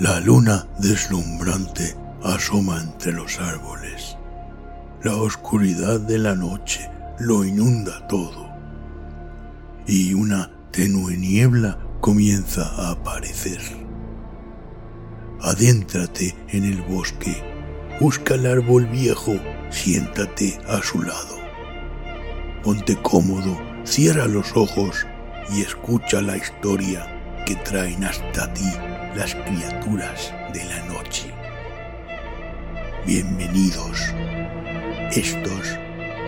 [0.00, 4.16] La luna deslumbrante asoma entre los árboles.
[5.02, 6.88] La oscuridad de la noche
[7.18, 8.48] lo inunda todo.
[9.88, 13.60] Y una tenue niebla comienza a aparecer.
[15.40, 17.42] Adéntrate en el bosque,
[17.98, 19.34] busca el árbol viejo,
[19.68, 21.38] siéntate a su lado.
[22.62, 25.08] Ponte cómodo, cierra los ojos
[25.52, 28.70] y escucha la historia que traen hasta ti
[29.14, 31.32] las criaturas de la noche.
[33.06, 34.00] Bienvenidos.
[35.12, 35.78] Estos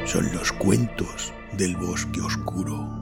[0.07, 3.00] son los cuentos del bosque oscuro.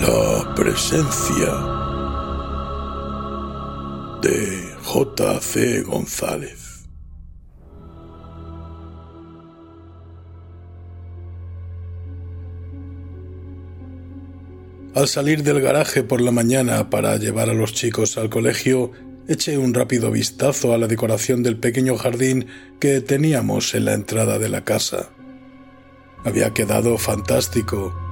[0.00, 1.52] La presencia
[4.20, 5.82] de J.C.
[5.82, 6.86] González.
[14.94, 18.92] Al salir del garaje por la mañana para llevar a los chicos al colegio,
[19.28, 22.48] eché un rápido vistazo a la decoración del pequeño jardín
[22.80, 25.08] que teníamos en la entrada de la casa.
[26.24, 28.05] Había quedado fantástico.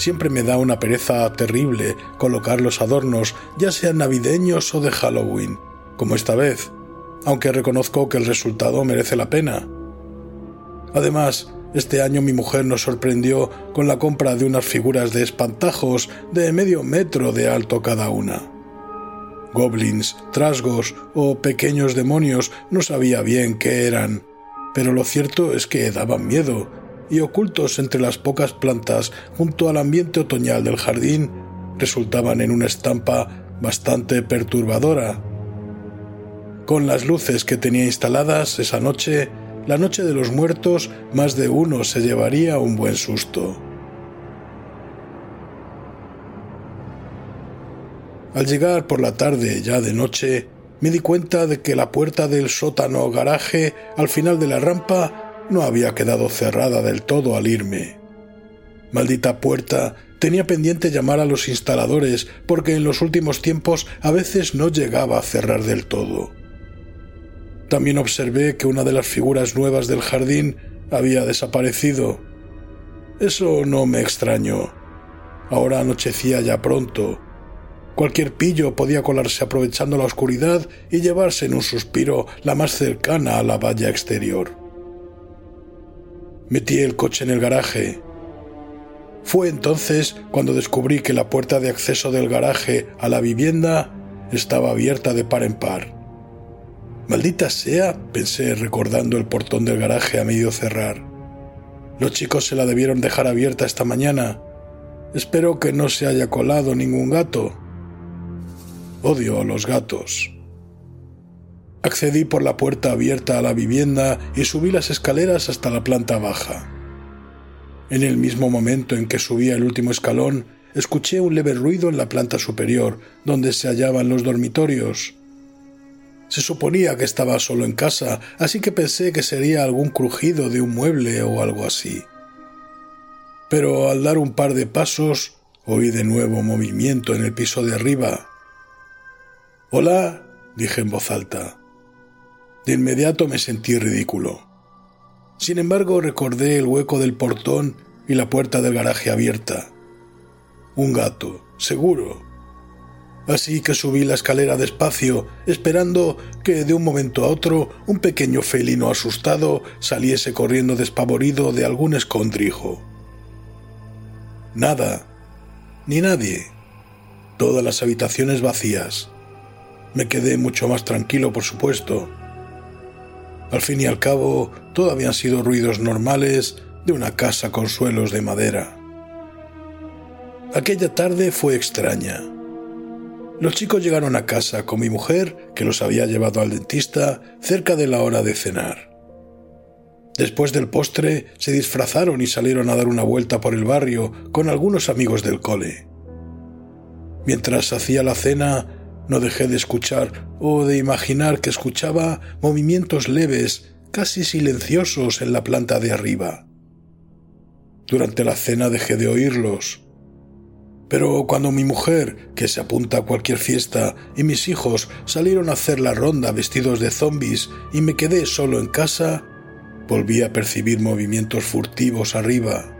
[0.00, 5.58] Siempre me da una pereza terrible colocar los adornos, ya sean navideños o de Halloween,
[5.98, 6.70] como esta vez,
[7.26, 9.68] aunque reconozco que el resultado merece la pena.
[10.94, 16.08] Además, este año mi mujer nos sorprendió con la compra de unas figuras de espantajos
[16.32, 18.40] de medio metro de alto cada una.
[19.52, 24.22] Goblins, trasgos o pequeños demonios no sabía bien qué eran,
[24.72, 26.70] pero lo cierto es que daban miedo,
[27.10, 31.30] y ocultos entre las pocas plantas junto al ambiente otoñal del jardín,
[31.78, 33.28] resultaban en una estampa
[33.60, 35.20] bastante perturbadora.
[36.66, 39.28] Con las luces que tenía instaladas esa noche,
[39.66, 43.60] la noche de los muertos, más de uno se llevaría un buen susto.
[48.34, 50.46] Al llegar por la tarde, ya de noche,
[50.80, 55.29] me di cuenta de que la puerta del sótano garaje al final de la rampa
[55.50, 57.98] no había quedado cerrada del todo al irme.
[58.92, 64.54] Maldita puerta, tenía pendiente llamar a los instaladores porque en los últimos tiempos a veces
[64.54, 66.32] no llegaba a cerrar del todo.
[67.68, 70.56] También observé que una de las figuras nuevas del jardín
[70.90, 72.20] había desaparecido.
[73.20, 74.72] Eso no me extrañó.
[75.50, 77.20] Ahora anochecía ya pronto.
[77.94, 83.38] Cualquier pillo podía colarse aprovechando la oscuridad y llevarse en un suspiro la más cercana
[83.38, 84.59] a la valla exterior.
[86.50, 88.02] Metí el coche en el garaje.
[89.22, 93.94] Fue entonces cuando descubrí que la puerta de acceso del garaje a la vivienda
[94.32, 95.94] estaba abierta de par en par.
[97.06, 101.00] Maldita sea, pensé recordando el portón del garaje a medio cerrar.
[102.00, 104.40] Los chicos se la debieron dejar abierta esta mañana.
[105.14, 107.56] Espero que no se haya colado ningún gato.
[109.04, 110.32] Odio a los gatos.
[111.82, 116.18] Accedí por la puerta abierta a la vivienda y subí las escaleras hasta la planta
[116.18, 116.70] baja.
[117.88, 120.44] En el mismo momento en que subía el último escalón,
[120.74, 125.14] escuché un leve ruido en la planta superior, donde se hallaban los dormitorios.
[126.28, 130.60] Se suponía que estaba solo en casa, así que pensé que sería algún crujido de
[130.60, 132.04] un mueble o algo así.
[133.48, 137.74] Pero al dar un par de pasos, oí de nuevo movimiento en el piso de
[137.74, 138.28] arriba.
[139.70, 140.22] Hola,
[140.56, 141.59] dije en voz alta.
[142.66, 144.42] De inmediato me sentí ridículo.
[145.38, 147.76] Sin embargo, recordé el hueco del portón
[148.06, 149.70] y la puerta del garaje abierta.
[150.76, 152.22] Un gato, seguro.
[153.26, 158.42] Así que subí la escalera despacio, esperando que de un momento a otro un pequeño
[158.42, 162.82] felino asustado saliese corriendo despavorido de algún escondrijo.
[164.54, 165.06] Nada,
[165.86, 166.46] ni nadie.
[167.38, 169.08] Todas las habitaciones vacías.
[169.94, 172.08] Me quedé mucho más tranquilo, por supuesto.
[173.50, 176.56] Al fin y al cabo, todo habían sido ruidos normales
[176.86, 178.76] de una casa con suelos de madera.
[180.54, 182.20] Aquella tarde fue extraña.
[183.40, 187.74] Los chicos llegaron a casa con mi mujer, que los había llevado al dentista, cerca
[187.74, 188.90] de la hora de cenar.
[190.18, 194.48] Después del postre, se disfrazaron y salieron a dar una vuelta por el barrio con
[194.48, 195.88] algunos amigos del cole.
[197.26, 198.79] Mientras hacía la cena,
[199.10, 205.42] no dejé de escuchar o de imaginar que escuchaba movimientos leves, casi silenciosos en la
[205.42, 206.46] planta de arriba.
[207.88, 209.82] Durante la cena dejé de oírlos,
[210.88, 215.52] pero cuando mi mujer, que se apunta a cualquier fiesta, y mis hijos salieron a
[215.54, 219.24] hacer la ronda vestidos de zombies y me quedé solo en casa,
[219.88, 222.76] volví a percibir movimientos furtivos arriba.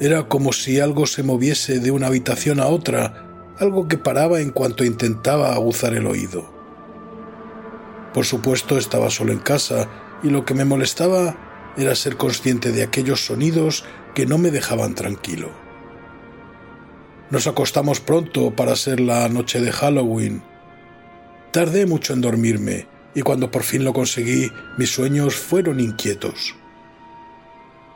[0.00, 3.23] Era como si algo se moviese de una habitación a otra,
[3.58, 6.52] algo que paraba en cuanto intentaba aguzar el oído.
[8.12, 9.88] Por supuesto estaba solo en casa
[10.22, 11.36] y lo que me molestaba
[11.76, 13.84] era ser consciente de aquellos sonidos
[14.14, 15.50] que no me dejaban tranquilo.
[17.30, 20.42] Nos acostamos pronto para ser la noche de Halloween.
[21.50, 26.54] Tardé mucho en dormirme y cuando por fin lo conseguí, mis sueños fueron inquietos.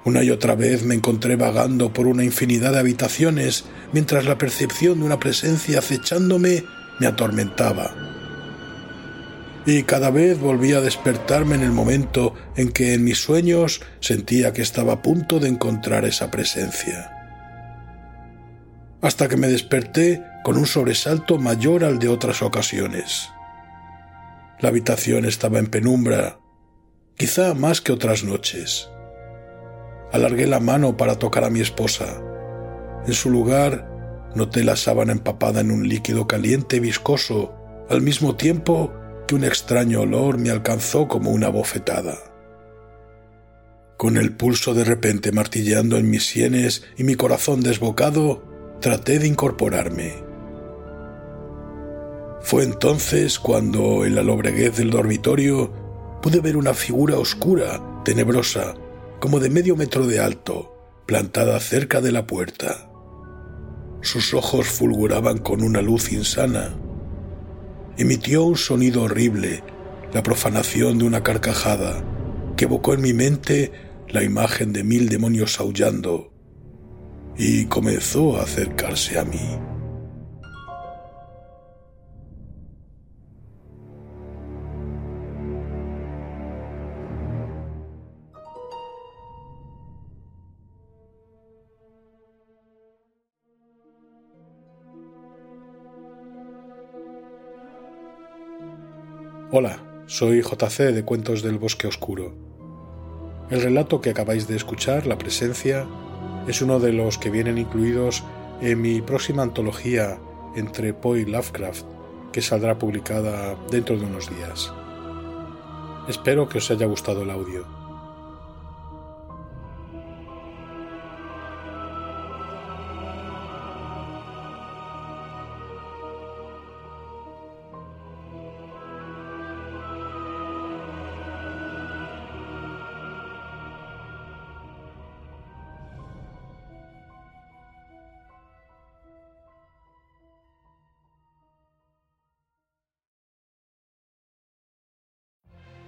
[0.05, 5.00] Una y otra vez me encontré vagando por una infinidad de habitaciones mientras la percepción
[5.00, 6.65] de una presencia acechándome
[6.99, 7.95] me atormentaba.
[9.67, 14.53] Y cada vez volvía a despertarme en el momento en que en mis sueños sentía
[14.53, 17.12] que estaba a punto de encontrar esa presencia
[19.00, 23.31] hasta que me desperté con un sobresalto mayor al de otras ocasiones.
[24.61, 26.41] La habitación estaba en penumbra,
[27.17, 28.89] quizá más que otras noches.
[30.13, 32.23] Alargué la mano para tocar a mi esposa.
[33.07, 37.55] En su lugar, noté la sábana empapada en un líquido caliente y viscoso,
[37.89, 38.93] al mismo tiempo
[39.27, 42.17] que un extraño olor me alcanzó como una bofetada.
[43.99, 48.43] Con el pulso de repente martilleando en mis sienes y mi corazón desbocado,
[48.81, 50.15] traté de incorporarme.
[52.41, 55.73] Fue entonces cuando, en la lobreguez del dormitorio,
[56.23, 58.75] pude ver una figura oscura, tenebrosa,
[59.20, 60.75] como de medio metro de alto,
[61.06, 62.91] plantada cerca de la puerta.
[64.00, 66.75] Sus ojos fulguraban con una luz insana.
[67.97, 69.62] Emitió un sonido horrible,
[70.12, 72.05] la profanación de una carcajada,
[72.56, 73.73] que evocó en mi mente
[74.09, 76.32] la imagen de mil demonios aullando,
[77.37, 79.78] y comenzó a acercarse a mí.
[99.50, 102.35] Hola, soy JC de Cuentos del Bosque Oscuro.
[103.49, 105.87] El relato que acabáis de escuchar, La Presencia,
[106.47, 108.25] es uno de los que vienen incluidos
[108.61, 110.19] en mi próxima antología
[110.55, 111.87] entre Poe y Lovecraft,
[112.31, 114.71] que saldrá publicada dentro de unos días.
[116.09, 117.78] Espero que os haya gustado el audio.